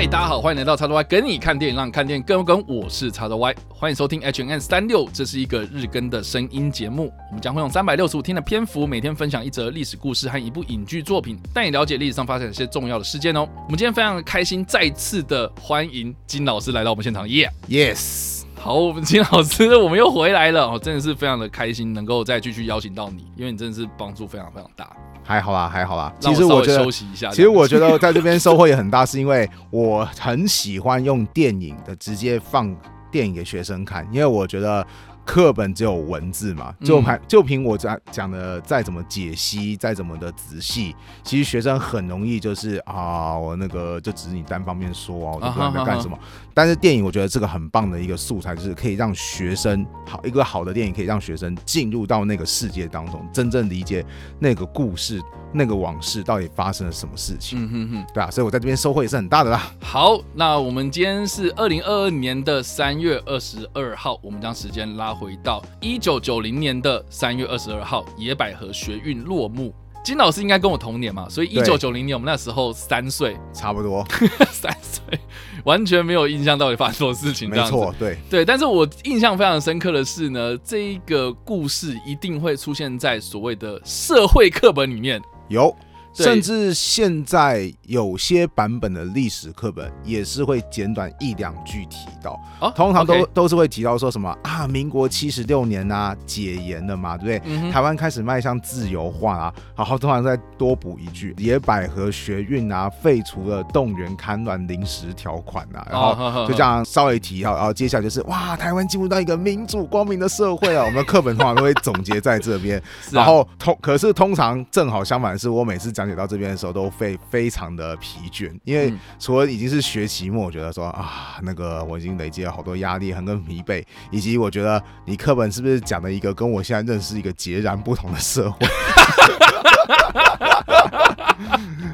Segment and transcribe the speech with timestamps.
[0.00, 2.64] 嗨，大家好，欢迎来到叉叉 Y 跟你看电影，让你看电影更有梗。
[2.66, 7.12] 我是叉叉 Y，欢迎收听 H N 三六，这是一个日更的声音节目。
[7.28, 13.46] 我们将会用三百六十五天的篇幅，每天分享一则历史故事和一部影剧作品，带你了解历史上发生一些重要的事件哦。
[13.66, 17.28] 我们今天非常开心，再次的欢迎金老师来到我们现场。
[17.28, 24.94] 耶，Yes，好，我们金老师，我们又回来了，我，真的是非常的开心，能够再继续邀请到你，因为你真的是帮助非常非常大。
[25.24, 26.12] 还好啦，还好啦。
[26.20, 27.30] 其实我觉得休息一下。
[27.30, 32.76] 其实我觉得在这边收获也很大，是因为我很喜欢用电影的直接放
[33.10, 34.86] 电影给学生看，因为我觉得。
[35.30, 40.92] 课本只有文字嘛，就凭就凭我讲讲的再怎么解析，再怎么的仔细，
[41.22, 46.18] 其实学生很容易就是啊，我那个就只是你单方面说啊，我都不知道在干什么。
[46.52, 54.04] 但是电影我觉得这个很棒的一个素材，就是可以让学生好一个好的电影可以让学生进入到那个世界当中，真正理解
[54.40, 55.22] 那个故事、
[55.54, 57.64] 那个往事到底发生了什么事情。
[57.64, 59.72] 嗯哼哼，对啊，所以我在这边收获也是很大的啦。
[59.80, 69.74] 好，那我们今天是二零二二年的三月二十二号，我们将时间拉回到一九九零年的三月二十二号，野百合学运落幕。
[70.02, 74.02] 金老师应该跟我同年嘛，所以一九九零年我们那时候三岁， 差不多
[74.50, 75.20] 三岁，
[75.62, 77.50] 完全没有印象到底发生什么事情。
[77.50, 85.20] 没错，对对，但是我印象非常深刻的是呢，这一个故事一定会出现在所谓的社会课本里面。
[85.48, 85.76] 有。
[86.12, 92.38] 甚至现在有些版本的历史课本也是会简短一两句提到，
[92.74, 97.70] 通常都都是会提到说什么啊，民国七十六年啊，解严了嘛，对不对？
[97.70, 128.66] 台湾开始迈向自由化啊，然后通常再多补一句，野百合学运啊，废除了动员戡乱临时条款啊，然后就这样稍微提到，然后接下来就是哇，台湾进入到一个民主光明的社会啊， 我们的课本通常都会总结在这边，然后通可是通常正好相反的是，我每次讲解到这边的时候都非非常的疲倦，因为除了已经是学期末，我觉得说啊，那个我已经累积了好多压力，很跟疲惫，以及我觉得你课本是不是讲了一个跟我现在认识一个截然不同的社会？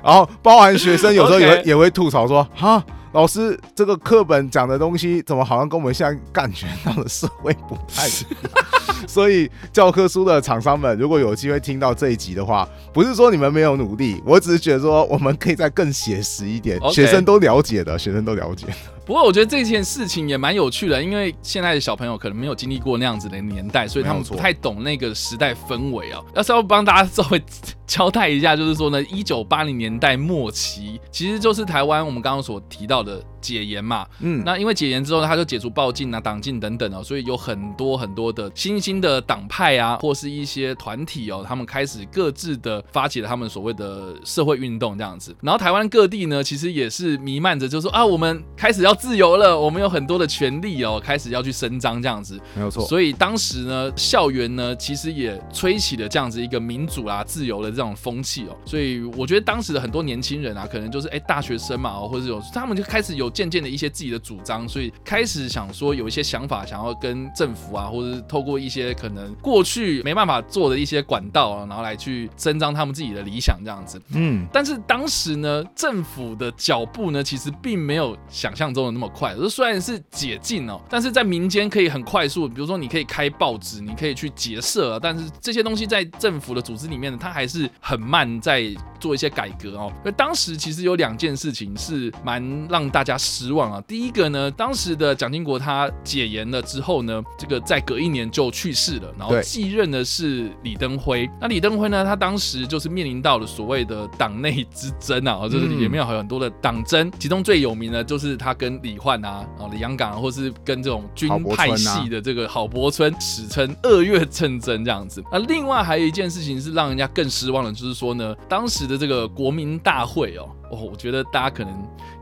[0.03, 2.85] 然后包含学生有时候也会也会吐槽说哈。
[3.17, 9.09] 老师，这个课本讲的东西怎么好像跟我们现在感觉到的社会不太一样？
[9.09, 16.79] 所以教科书的厂商们，如果有机会听到这一集的话，不是说你们没有努力，我只是觉得说我们可以再更写实一点。
[16.93, 18.67] 学生都了解的，学生都了解。
[19.07, 26.21] 不过我觉得这件事情也蛮有趣的，因为现在的小朋友可能没有经历过那样子的年代，所以他们不太懂那个时代氛围啊。
[26.35, 27.41] 要是要帮大家 稍微
[27.87, 34.07] 交代一下，就是说呢，一九八零年代末期，其实就是台湾我们刚刚所提到的解严嘛。
[34.21, 45.35] 嗯，那因为解严之后呢，他就解除报禁啊、党禁等等哦，所以有很多很多的新兴的党派啊，或是一些团体哦，他们开始各自的发起了他们所谓的社会运动这样子。
[45.41, 48.97] 然后台湾各地呢，其实也是弥漫着，就是说啊，我们开始要。
[48.97, 52.85] 自由了，我们有很多的权利哦，开始要去伸张这样子，没有错。
[52.87, 58.57] 所以当时呢，校园呢，其实也吹起了这样子一个民主啊、自由的这种风气哦。
[58.65, 74.03] 所以我觉得当时的很多年轻人啊，可能就是哎大学生嘛，或者有他们就开始有渐渐的一些自己的主张，所以开始想说有一些想法，想要跟政府啊，或者是透过一些可能过去没办法做的一些管道啊，然后来去伸张他们自己的理想这样子。
[74.15, 78.97] 嗯，但是当时呢，政府的脚步呢，其实并没有想象中的。
[78.97, 89.93] 那么快，就虽然是解禁哦，但是在民间可以很快速，比如说你可以开报纸，你可以去结社啊，但是这些东西在政府的组织里面呢，它还是很慢，在做一些改革哦。
[90.03, 93.81] 那当时其实有两件事情是蛮让大家失望啊。
[93.87, 101.29] 第一个呢，当时的蒋经国他解严了之后呢，这个在隔一年就去世了，然后继任的是李登辉。
[101.41, 115.23] 那李登辉呢，他当时就是面临到了所谓的党内之争啊，就是里面有很多的党争，其中最有名的就是他跟李焕啊，啊李阳港，或是跟这种军派系的这个郝柏村，史称二月政争这样子。
[115.31, 121.73] 那另外还有一件事情是让人家更失望的，就是说呢，当时的这个国民大会哦，哦，我觉得大家可能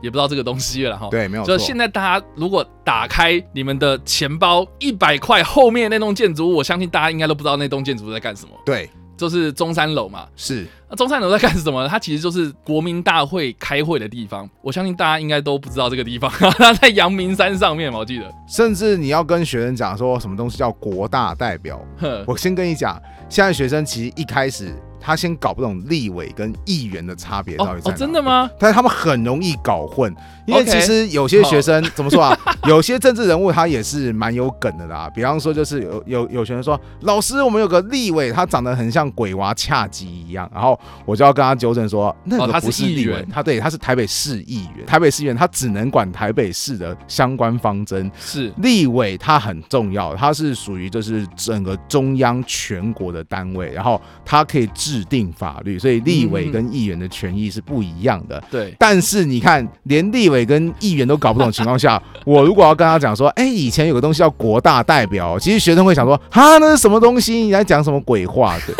[0.01, 1.07] 也不知道这个东西了哈。
[1.09, 1.57] 对，没有错。
[1.57, 8.51] 就现在大家如果打开你们的钱包一百块后面那栋建筑物，我相信大家应该都不知道那栋建筑物在干什么。
[8.65, 8.89] 对。
[9.17, 10.67] 就是中山楼嘛，是。
[10.89, 11.87] 那中山楼在干什么？
[11.87, 14.45] 它其实就是国民大会开会的地方。
[14.61, 18.29] 我相信大家应该都不知道这个地方， 它在阳明山上面嘛，我记得。
[18.45, 24.75] 甚至你要跟学生讲说什么东西叫国大代表，呵我先跟你讲，现在学生其实一开始。
[25.05, 27.95] 他先搞不懂立委跟议员的差别到底在哪里。
[27.95, 28.49] 哦，真的吗？
[28.59, 30.11] 但是他们很容易搞混，
[30.47, 32.35] 因为其实有些学生怎么说啊？
[32.67, 35.07] 有些政治人物他也是蛮有梗的啦。
[35.13, 54.65] 比方说，就是有有有学生说，老师，我们有个立委，他长得很像鬼娃恰吉一样，然后我就要跟他纠正说，那个不是立委，他对，他是台北市议员，台北市议员他只能管台北市的相关方针，是立委他很重要，他是属于就是整个中央全国的单位，然后他可以
[54.95, 58.41] 制定法律，所以立委跟议员的权益是不一样的。
[58.49, 67.33] 对，但是你看，连立委跟议员都搞不懂的情况下， 我如果要跟他讲说，哎，以前有个东西叫国大代表，其实学生会想说，哈，那是什么东西？
[67.35, 68.57] 你在讲什么鬼话？
[68.65, 68.73] 对，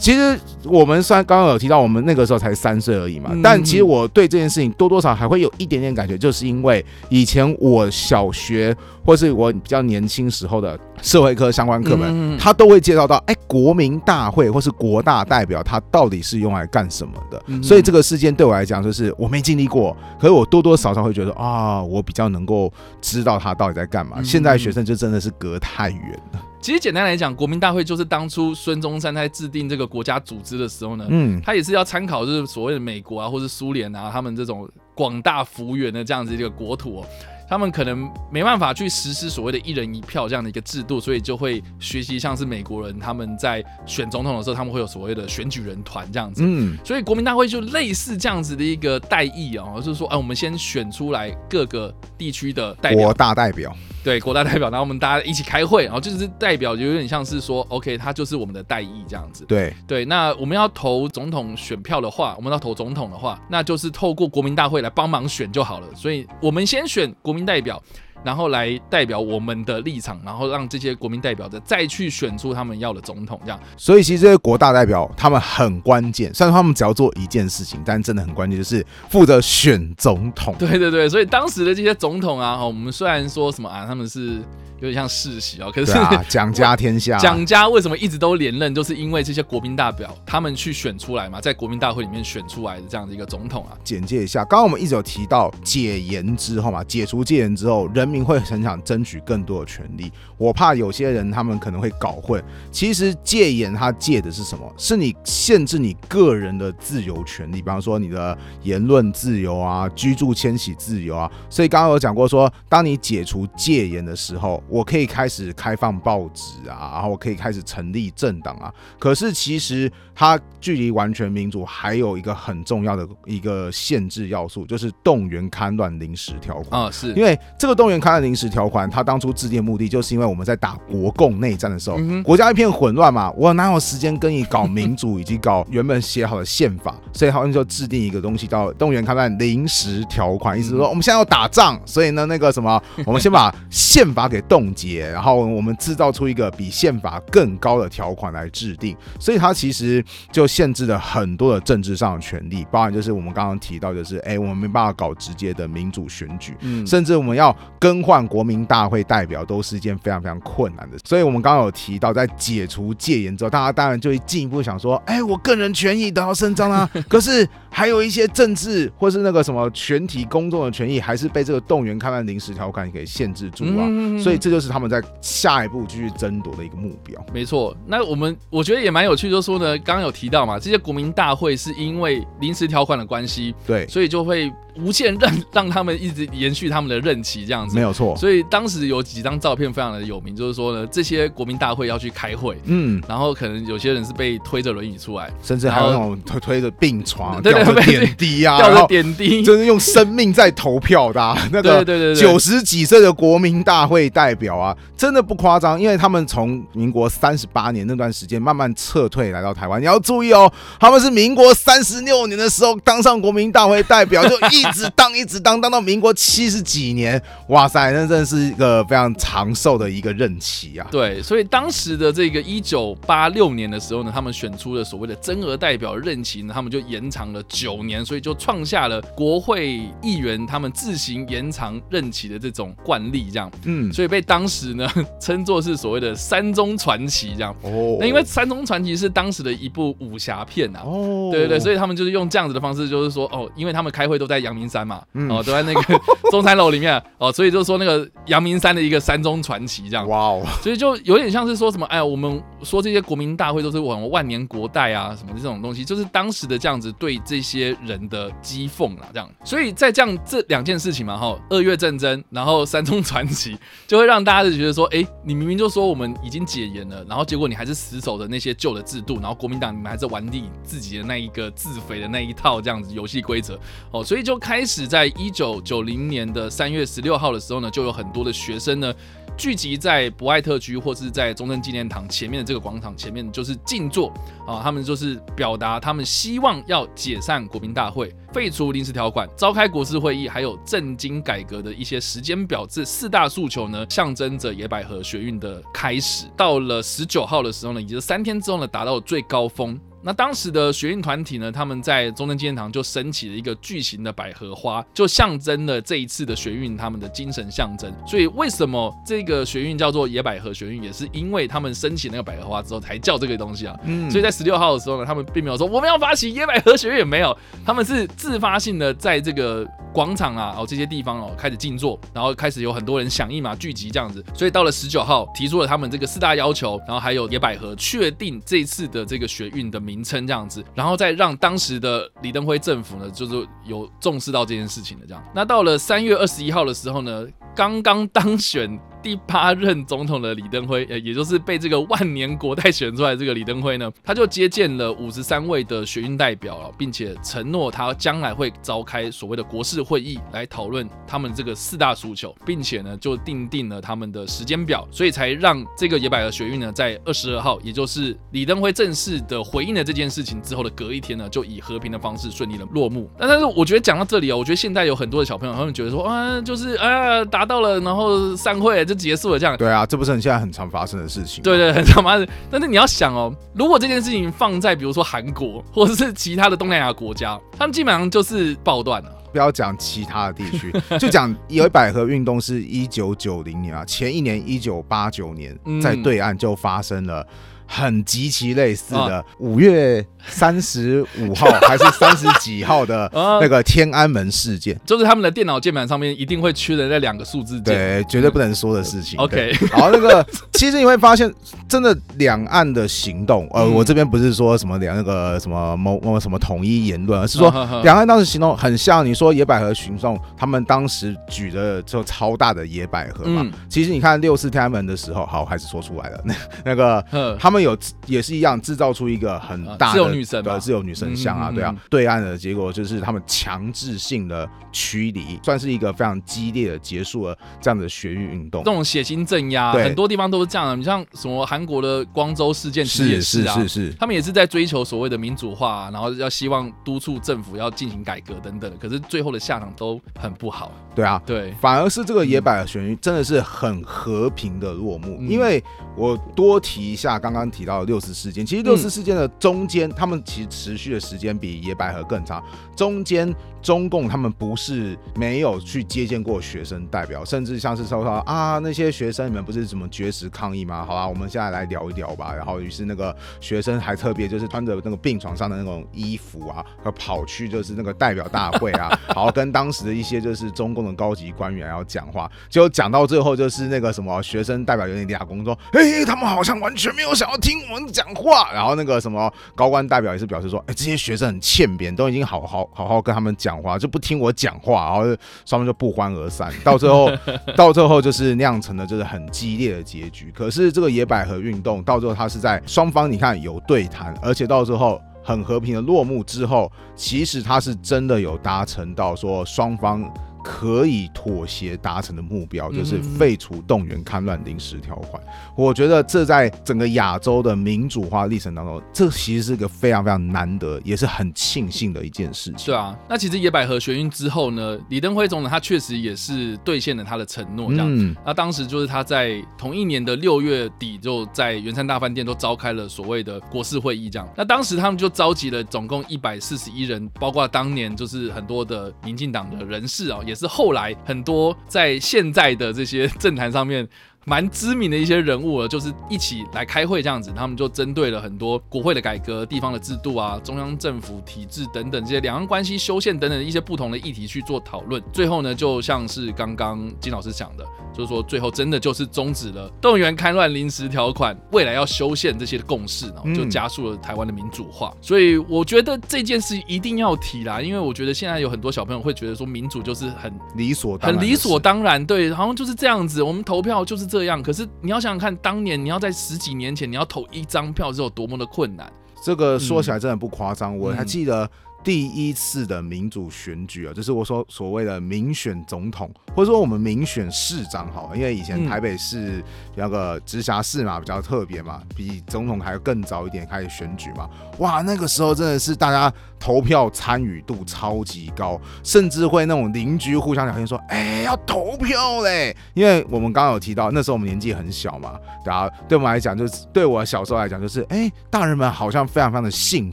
[0.00, 17.62] 其实我们虽然刚刚有提到，我们那个时候才三岁而已嘛，但其实我对这件事情多多少还会有一点点感觉，就是因为以前我小学或是我比较年轻时候的社会科相关课本，他都会介绍到，哎，国民大会或是国大代表，他到底是用来干什么的？
[17.62, 24.22] 所以这个事件对我来讲，就是我没经历过，可是我多多少少会觉得啊，我比较能够知道他到底在干嘛。
[24.22, 26.40] 现在学生就真的是隔太远了。
[26.60, 37.06] 其实简单来讲，国民大会就是当初孙中山在制定这个国家组织的时候呢，嗯，他也是要参考就是所谓的美国啊，或是苏联啊，他们这种广大幅员的这样子一个国土哦。
[37.48, 46.42] 他们可能没办法去实施所谓的一人一票这样的一个制度，所以就会学习像是美国人他们在选总统的时候，他们会有所谓的选举人团这样子。
[46.44, 53.72] 嗯，所以国民大会就类似这样子的一个代议哦，就是说，哎，我们先选出来各个地区的代表，国大代表，
[54.06, 59.44] 对，国大代表，然后我们大家一起开会，然后就是代表就有点像是说，OK，他就是我们的代议这样子。
[59.44, 65.86] 对对，那我们要投总统选票的话，我们要投总统的话，那就是透过国民大会来帮忙选就好了。
[65.94, 67.36] 所以我们先选国。
[67.36, 67.82] 国民代表，
[68.24, 73.60] 然后来代表我们的立场，然后让这些国民代表的再去选出他们要的总统，这样。
[73.76, 80.54] 所以其实这些国大代表他们很关键，虽然他们只要做一件事情，但真的很关键，就是负责选总统。
[80.58, 84.42] 对对对，所以当时的这些总统啊，我们虽然说什么啊，他们是。
[84.78, 85.90] 有点像世袭哦，可是
[86.28, 93.72] 蒋 家天下，蒋家为什么一直都连任，就是因为这些国民代表他们去选出来嘛，在国民大会里面选出来的这样的一个总统啊。
[93.82, 100.10] 简介一下，刚刚我们一直有提到解严之后嘛，解除戒严之后，人民会很想争取更多的权利。
[100.38, 104.72] 我怕有些人他们可能会搞混，其实戒严它戒的是什么？
[104.76, 111.30] 是你限制你个人的自由权利，比方说你的言论自由啊，居住迁徙自由啊。
[111.50, 114.46] 所以刚刚有讲过说，当你解除戒严的时候。
[114.68, 118.72] 我可以开始开放报纸啊，然后我可以开始成立政党啊。
[118.98, 126.90] 可是其实它距离完全民主还有一个很重要的一个限制要素，就是动员戡乱临时条款啊。
[126.90, 136.94] 是因为这个动员戡乱临时条款，它当初制定的目的就是因为我们在打国共内战的时候，国家一片混乱嘛，我哪有时间跟你搞民主以及搞原本写好的宪法？
[137.12, 144.42] 所以他们就制定一个东西叫动员戡乱临时条款，意思是说我们现在要打仗，所以呢那个什么，我们先把宪法给。
[144.48, 157.54] 冻结，然后我们制造出一个比宪法更高的条款来制定，所以它其实就限制了很多的政治上的权利，包含就是我们刚刚提到，就是哎，我们没办法搞直接的民主选举，嗯，甚至我们要
[157.86, 160.98] 更换国民大会代表，都是一件非常非常困难的。
[161.04, 173.84] 所以我们刚刚有提到，在解除戒严之后，大家当然就会进一步想说，哎，我个人权益得到伸张啊，可是还有一些政治或是那个什么全体公众的权益，还是被这个动员戡乱临时条款给限制住啊，
[174.18, 174.38] 所以。
[174.46, 177.20] 这就是他们在下一步继续争夺的一个目标。
[177.34, 184.50] 没错，那我们我觉得也蛮有趣，就是说呢，刚刚有提到嘛，这些国民大会是因为临时条款的关系，对，所以就会。
[184.78, 188.14] 无限让让他们一直延续他们的任期，这样子没有错。
[188.14, 214.66] 所以当时有几张照片非常的有名，就是说呢，这些国民大会要去开会，嗯，然后可能有些人是被推着轮椅出来，甚至还有那种推推着病床、吊 着点滴啊， 吊着点滴，就是用生命在投票的、啊、 那个，对对对，九十几岁的国民大会代表啊，真的不夸张，因为他们从民国三十八年那段时间慢慢撤退来到台湾，你要注意哦，他们是民国三十六年的时候当上国民大会代表，就一。
[214.76, 220.86] 直当一直当当到民国七十几年，哇塞，那真的是一个非常长寿的一个任期啊！
[220.90, 234.86] 对，所以当时的这个一九八六年的时候呢，他们选出了所谓的增额代表任期呢，他们就延长了九年，所以就创下了国会议员他们自行延长任期的这种惯例，这样，嗯，所以被当时呢
[235.18, 237.56] 称作是所谓的三中传奇这样。
[237.62, 250.06] 哦，那因为三中传奇是当时的一部武侠片啊，哦，对对对，所以他们就是用这样子的方式，就是说，哦，因为他们开会都在阳明山嘛，哦，都在那个 中山楼里面哦，所以就说那个阳明山的一个山中传奇这样。
[250.06, 259.30] 哇哦，所以就有点像是说什么，哎，我们说这些国民大会都是我们万年国代啊，什么这种东西，就是当时的这样子对这一些人的讥讽啦，这样。
[259.44, 273.58] 所以在这样这两件事情嘛，哈，二月战争，然后三中传奇， 就会让大家就觉得说，哎，你明明就说我们已经解严了，然后结果你还是死守的那些旧的制度，然后国民党你们还是玩你自己的那一个自肥的那一套这样子游戏规则，
[273.90, 278.94] 哦，所以就开始在一九九零年的三月十六号的时候呢，就有很多的学生呢。
[279.36, 284.08] 聚集在博爱特区或是在中正纪念堂前面的这个广场前面，就是静坐
[284.46, 292.66] 啊，他们就是表达他们希望要解散国民大会、废除临时条款、召开国事会议，还有政经改革的一些时间表。
[292.66, 296.26] 这四大诉求呢，象征着野百合学运的开始。
[296.36, 299.78] 到了十九号的时候呢，也就是三天之后呢，达到最高峰。
[300.06, 307.92] 那当时的学运团体呢，他们在中正纪念堂就升起了一个巨型的百合花，就象征了这一次的学运他们的精神象征。
[308.06, 313.76] 所以为什么这个学运叫做野百合学运，也是因为他们升起那个百合花之后才叫这个东西啊。
[313.82, 319.66] 嗯，所以在十六号的时候呢，他们并没有说我们要发起野百合学运，也没有，他们是自发性的在这个
[319.96, 324.24] 广场啊哦这些地方哦开始静坐，然后开始有很多人响应嘛聚集这样子。
[324.32, 329.96] 所以到了十九号提出了他们这个四大要求，然后还有野百合确定这次的这个学运的名。
[329.96, 335.24] 名称这样子，然后再让当时的李登辉政府呢，就是有重视到这件事情的这样。
[335.34, 338.78] 那到了三月二十一号的时候呢，刚刚当选。
[339.06, 363.08] 第八任总统的李登辉，呃，也就是被这个万年国代选出来这个李登辉呢，他就接见了五十三位的学运代表了，并且承诺他将来会召开所谓的国事会议来讨论他们这个四大诉求，并且呢就订定了他们的时间表，所以才让这个野百合学运呢在二十二号，也就是李登辉正式的回应了这件事情之后的隔一天呢，就以和平的方式顺利的落幕。
[363.16, 368.95] 那但是我觉得讲到这里哦，我觉得现在有很多的小朋友他们觉得说啊，就是啊达到了，然后散会这。
[368.96, 371.42] 结束了，这样对啊，这不是很现在很常发生的事情。
[371.42, 372.26] 对对，很常发生。
[372.50, 379.12] 但是你要想哦，如果这件事情放在比如说韩国或者是其他的东南亚国家，他们基本上就是暴断了。
[379.32, 387.26] 不要讲其他的地区， 就讲野百合运动是一九九零年啊，前一年一九八九年在对岸就发生了。
[387.66, 399.18] 很极其类似的五月三十五号 还是三十几号的那个天安门事件，就是他们的电脑键盘上面一定会缺的那两个数字键，对，绝对不能说的事情。
[399.18, 401.32] OK，好，那个 其实你会发现，
[401.76, 407.50] 真的两岸的行动，呃，我这边不是说什么两那个什么某某什么统一言论，而是说
[407.84, 413.46] 两岸当时行动很像你说野百合群众，他们当时举的就超大的野百合嘛。
[413.68, 417.04] 其实你看六四天安门的时候，好，还是说出来了，那 那个
[417.38, 417.66] 他们。
[417.66, 428.62] 有也是一样，制造出一个很大的自由女神的自由女神像啊，对啊，对岸的结果就是他们强制性的驱离，算是一个非常激烈的结束了这样的学运运动。
[428.62, 430.76] 这种血腥镇压，很多地方都是这样的。
[430.76, 438.76] 你像什么韩国的光州事件，其实也是啊，是是是，他们也是在追求所谓的民主化，然后要希望督促政府要进行改革等等的。
[438.76, 440.70] 可是最后的下场都很不好。
[440.94, 445.20] 对啊，对，反而是这个野百合选举真的是很和平的落幕。
[445.22, 445.62] 因为
[445.96, 447.46] 我多提一下刚刚。
[447.56, 452.44] 提到六四事件，其实六四事件的中间，他们其实持续的时间比野百合更长。
[452.76, 460.84] 中间中共他们不是没有去接见过学生代表，甚至像是说说啊，那些学生你们不是怎么绝食抗议吗？
[460.84, 462.32] 好吧，我们现在来聊一聊吧。
[462.34, 472.30] 然后于是那个学生还特别就是穿着那个病床上的那种衣服啊，和跑去就是那个代表大会啊， 然后跟当时的一些就是中共的高级官员要讲话。
[472.48, 478.52] 结果讲到最后就是那个什么学生代表有点哑公说，哎，他们好像完全没有想要听我们讲话。
[478.52, 483.56] 然后那个什么高官代表也是表示说，哎，这些学生很欠扁，都已经好好好好跟他们讲。
[483.56, 485.02] 话就不听我讲话，然后
[485.46, 487.10] 双方就不欢而散，到最后，
[487.56, 490.30] 到最后就是酿成了就是很激烈的结局。
[490.30, 500.02] 可是这个野百合运动到最后，他是在双方你看有对谈，而且到最后很和平的落幕之后，其实他是真的有达成到说双方。
[500.48, 505.20] 可以妥协达成的目标就是废除动员戡乱临时条款。
[505.56, 512.66] 我觉得这在整个亚洲的民主化历程当中，这其实是一个非常非常难得，也是很庆幸的一件事情。
[512.66, 518.14] 对啊，那其实野百合学运之后呢，李登辉总统他确实也是兑现了他的承诺，这样嗯。
[518.24, 524.28] 那当时就是他在同一年的六月底，就在圆山大饭店都召开了所谓的国事会议，这样。
[524.36, 530.35] 那当时他们就召集了总共一百四十一人，包括当年就是很多的民进党的人士啊，也。
[530.36, 533.88] 是后来很多在现在的这些政坛上面
[534.28, 545.00] 蛮知名的一些人物了，就是一起来开会这样子，他们就针对了很多国会的改革、地方的制度啊、中央政府体制等等这些两岸关系修宪等等一些不同的议题去做讨论。
[545.12, 547.64] 最后呢，就像是刚刚金老师讲的，
[547.94, 554.92] 就是说最后真的就是终止了动员戡乱临时条款，未来要修宪这些的共识呢，就加速了台湾的民主化。
[554.96, 564.42] 嗯、所以我觉得这件事一定要提啦，因为我觉得现在有很多小朋友会觉得说民主就是很理所很理所当然，对，好像就是这样子，我们投票就是这样。
[564.42, 568.92] 可是你要想想看，当年你要在十几年前你要投一张票是有多么的困难。
[569.24, 571.48] 这个说起来真的不夸张，嗯、我还记得。
[571.86, 579.40] 第一次的民主选举啊，就是我所所谓的民选总统，或者说我们民选市长好，因为以前台北市
[579.76, 584.28] 那个直辖市嘛比较特别嘛，比总统还要更早一点开始选举嘛。
[584.58, 599.92] 哇，那个时候真的是大家投票参与度超级高，甚至会那种邻居互相聊天说：“哎、欸，要投票嘞！”因为我们刚刚有提到，那时候我们年纪很小嘛，对啊，对我们来讲就是对我小时候来讲就是，哎、欸，大人们好像非常非常的兴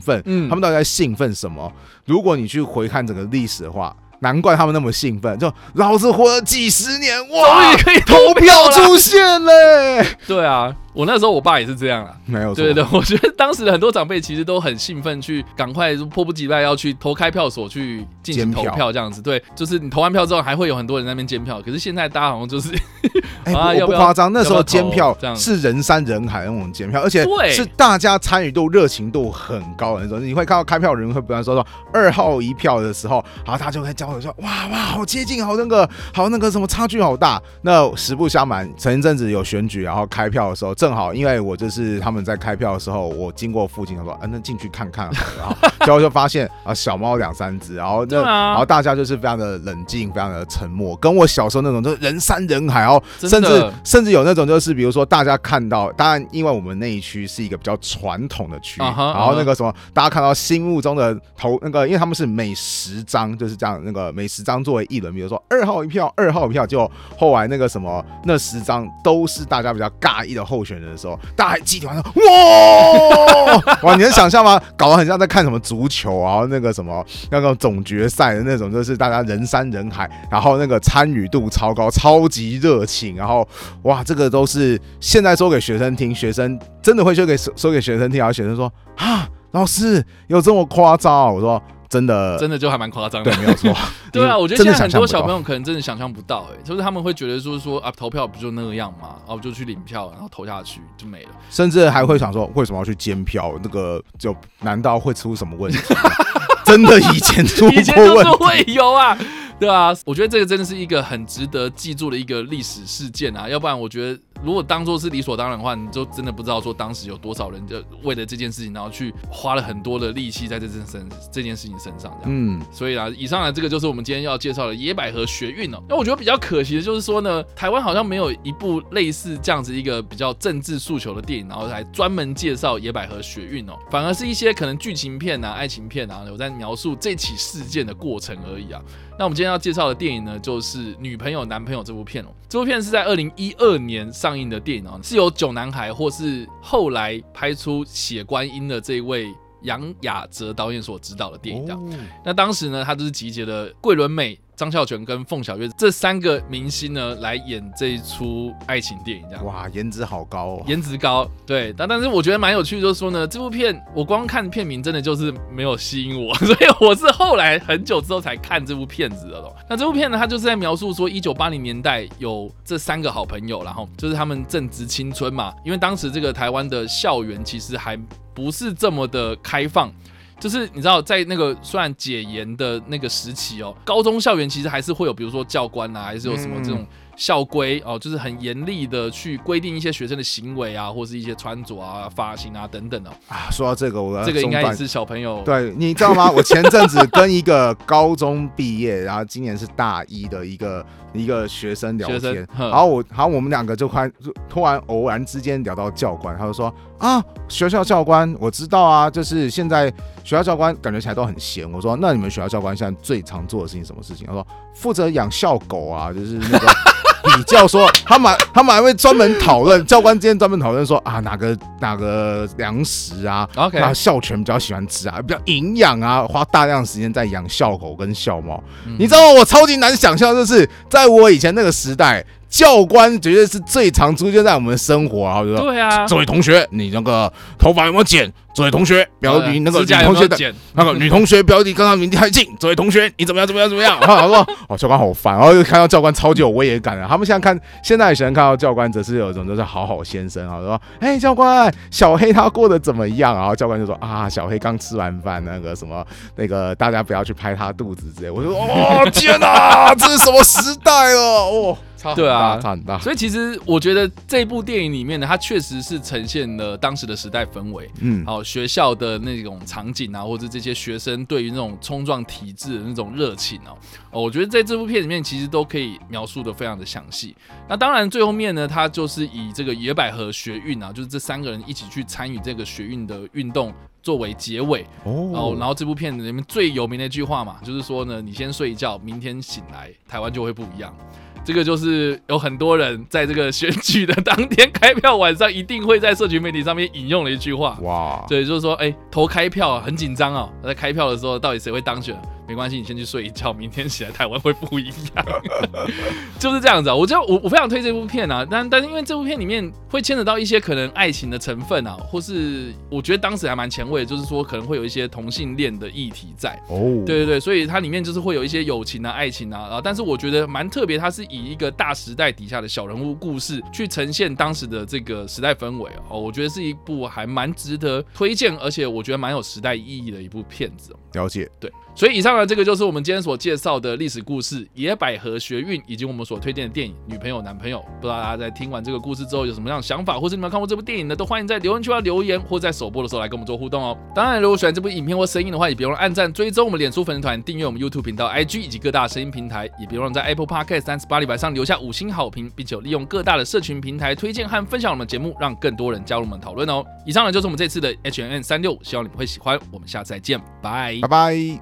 [0.00, 1.72] 奋，嗯，他们到底在兴奋什么？
[2.04, 8.70] 如果你去回看整个历史的话，难怪他们那么兴奋，就老子活了几十年，哇，终于可以投票
[9.38, 10.06] 嘞！
[10.26, 10.74] 对啊。
[10.94, 12.54] 我那时候我爸也是这样啊，没有。
[12.54, 19.20] 对对对，我觉得当时的很多长辈其实都很兴奋，去赶快迫不及待要去投开票所去进行投票这样子。
[19.20, 21.60] 对，就是你投完票之后，还会有很多人在那边监票。
[21.60, 22.72] 可是现在大家好像就是，
[23.42, 30.24] 哎、 欸，我不夸张，那时候监票是人山人海那种监票，而且是大家参与度、热情度很高的那种。
[30.24, 37.42] 你会看到开票人会不断说说二号一票的时候，然后他就会交流说，哇哇，好接近，好那个，好那个什么差距好大。
[37.62, 40.74] 那实不相瞒，前一阵子有选举，然后开票的时候。
[40.74, 70.84] 正好，因为我就是他们在开票的时候，我经过附近，他说：“啊，那进去看看。”然后结果就发现啊，小猫两三只，然后那然后大家就是非常的冷静，非常的沉默，跟我小时候那种就是人山人海，然后甚至甚至有那种就是比如说大家看到，当然因为我们那一区是一个比较传统的区，然后那个什么，大家看到心目中的头那个，因为他们是每十张就是这样，那个每十张作为一轮，比如说二号一票，二号一票，就后来那个什么那十张都都是大家比较尬意的候选人。
[70.90, 74.60] 的时候，大家集体玩说哇 哇，你能想象吗？
[74.76, 83.46] 搞得很像在看什么足球啊，那个什么那个总决赛的那种，就是大家人山人海，然后那个参与度超高，超级热情，然后
[83.82, 91.34] 哇，这个都是现在说给学生听，学生真的会说给说给学生听，然后学生说啊，老师有这么夸张？
[91.34, 91.62] 我说。
[91.94, 93.72] 真的，真的就还蛮夸张的，对，没有错。
[94.12, 99.16] 对啊，我觉得现在很多小朋友可能真的想象不到，哎，就是他们会觉得说说啊，投票不就那个样嘛？
[99.26, 103.54] 然后就去领票，然后投下去就没了，甚至还会想说，为什么要去监票？
[103.62, 105.78] 那个就难道会出什么问题？
[106.66, 109.16] 真的以前出过问题，以前都是会有啊。
[109.60, 113.48] 对啊，我觉得这个真的是一个很值得记住的一个历史事件啊！
[113.48, 122.04] 要不然，我觉得如果当做是理所当然的话，你就真的不知道说当时有多少人就为了这件事情，然后去花了很多的力气在这件身这件事情身上。
[122.04, 125.82] 这样，嗯，所以啊，以上呢，这个就是我们今天要介绍的野百合学运哦。
[125.88, 138.82] 那我觉得比较可惜的就是说呢，台湾好像没有一部类似这样子一个比较政治诉求的电影，然后来专门介绍野百合学运哦，反而是一些可能剧情片啊、爱情片啊，有在描述这起事件的过程而已啊。
[139.16, 142.28] 那我们今天要介绍的电影呢，就是《女朋友男朋友》这部片哦。
[142.48, 151.64] 这部片是在二零一二年上映的电影哦，是由九男孩或是后来拍出《血观音》的这位杨雅哲导演所执导的电影。
[151.64, 151.80] 这样，
[152.24, 154.36] 那当时呢，他就是集结了桂纶镁。
[154.56, 169.54] 张孝全跟凤小岳这三个明星呢，来演这一出爱情电影，这样哇，颜值好高哦，颜值高，对，但但是我觉得蛮有趣的，就是说呢，这部片我光看片名真的就是没有吸引我， 所以我是后来很久之后才看这部片子的咯。
[169.68, 177.98] 那这部片呢，它就是在描述说，一九八零年代有这三个好朋友，然后就是他们正值青春嘛，因为当时这个台湾的校园其实还
[178.32, 179.92] 不是这么的开放。
[180.40, 193.48] 就是你知道，在那个虽然解严的那个时期哦，高中校园其实还是会有，比如说教官啊，还是有什么这种校规哦，就是很严厉的去规定一些学生的行为啊，或是一些穿着啊、发型啊等等的啊。
[193.50, 195.42] 说到这个，我这个应该也是小朋友。
[195.44, 196.30] 对，你知道吗？
[196.30, 204.10] 我前阵子跟一个高中毕业，然后今年是大一的一个一个学生聊天，然后我，然后我们两个就快
[204.48, 209.92] 突然偶然之间聊到教官，他就说啊，学校教官我知道啊，就是现在。
[210.24, 211.70] 学校教官感觉起来都很闲。
[211.70, 216.66] 我说：“那你们学校教官现在最常做的事情什么事情？”他说：“负责养校狗啊，就是那个
[217.36, 228.62] 比较说，他们他们还会专门讨论，教官之间专门讨论说啊，哪个哪个粮食啊那校犬比较喜欢吃啊，比较营养啊，花大量时间在养校狗跟校猫。
[228.86, 229.40] 嗯、你知道吗？
[229.40, 238.32] 我超级难想象，就是在我以前那个时代。”教官绝对是最常出现在我们的生活啊，对啊，这位同学，你那个头发有没有剪？
[238.54, 242.46] 这位同学，表弟那个女同学的那个女同学表弟跟他离得太近。
[242.60, 243.44] 这位同学，你怎么样？
[243.48, 243.68] 怎么样？
[243.68, 243.98] 怎么样？
[243.98, 247.04] 然后他说：“哦，教官好烦。”然后又看到教官超级有威严感的。
[247.08, 261.20] 他们现在看现在的学生看到教官，则是有一种就是好好先生啊，说：“哎，教官，小黑他过得怎么样？”然后教官就说：“啊，小黑刚吃完饭，那个什么，那个大家不要去拍他肚子之类。”我就说：“哦，天哪，这是什么时代了？
[261.20, 261.76] 哦。”
[262.12, 262.98] 对啊，差很大。
[262.98, 273.78] 所以其实我觉得这部电影里面呢，它确实是呈现了当时的时代氛围，嗯，好学校的那种场景啊，或者这些学生对于那种冲撞体制的那种热情哦，
[274.10, 277.36] 哦，我觉得在这部片里面其实都可以描述的非常的详细。
[277.68, 290.94] 那当然最后面呢，它就是以这个野百合学运啊，就是这三个人一起去参与这个学运的运动作为结尾哦，然后然后这部片里面最有名的一句话嘛，就是说呢，你先睡一觉，明天醒来，台湾就会不一样。
[291.44, 297.78] 这个就是有很多人在这个选举的当天开票晚上，一定会在社群媒体上面引用的一句话。
[297.82, 302.16] 哇，对，就是说，哎，投开票很紧张哦，在开票的时候，到底谁会当选？
[302.46, 305.26] 没关系，你先去睡一觉，明天起来台湾会不一样，
[306.38, 306.94] 就是这样子啊。
[306.94, 316.50] 我就我我非常推这部片啊，但但是因为这部片里面会牵扯到一些可能爱情的成分啊，或是我觉得当时还蛮前卫的，就是说可能会有一些同性恋的议题在。
[316.68, 330.94] 哦，对对对，所以它里面就是会有一些友情啊、爱情啊，啊，但是我觉得蛮特别，它是以一个大时代底下的小人物故事去呈现当时的这个时代氛围哦，我觉得是一部还蛮值得推荐，而且我觉得蛮有时代意义的一部片子。
[331.14, 331.70] 了解，对。
[331.96, 337.78] 所以以上呢，这个就是我们今天所介绍的历史故事《野百合学运》，以及我们所推荐的电影《女朋友男朋友》。
[338.00, 341.14] 不知道大家在听完这个故事之后有什么样的想法，或是你们看过这部电影呢？
[341.14, 343.96] 都欢迎在留言区要留言，或在首播的时候来跟我们做互动哦。
[344.12, 356.84] 当然，如果喜欢这部影片或声音的话，也别忘了按赞、追踪我们脸书粉丝团、订阅我们 YouTube 频道、IG 以及各大声音平台，也别忘了在 Apple Podcast 三十八礼拜上留下五星好评，并且利用各大的社群平台推荐和分享我们节目，让更多人加入我们讨论哦。
[357.06, 359.56] 以上呢就是我们这次的 H&M 365，希望你们会喜欢。
[359.70, 361.60] 我们下次再见，拜拜拜。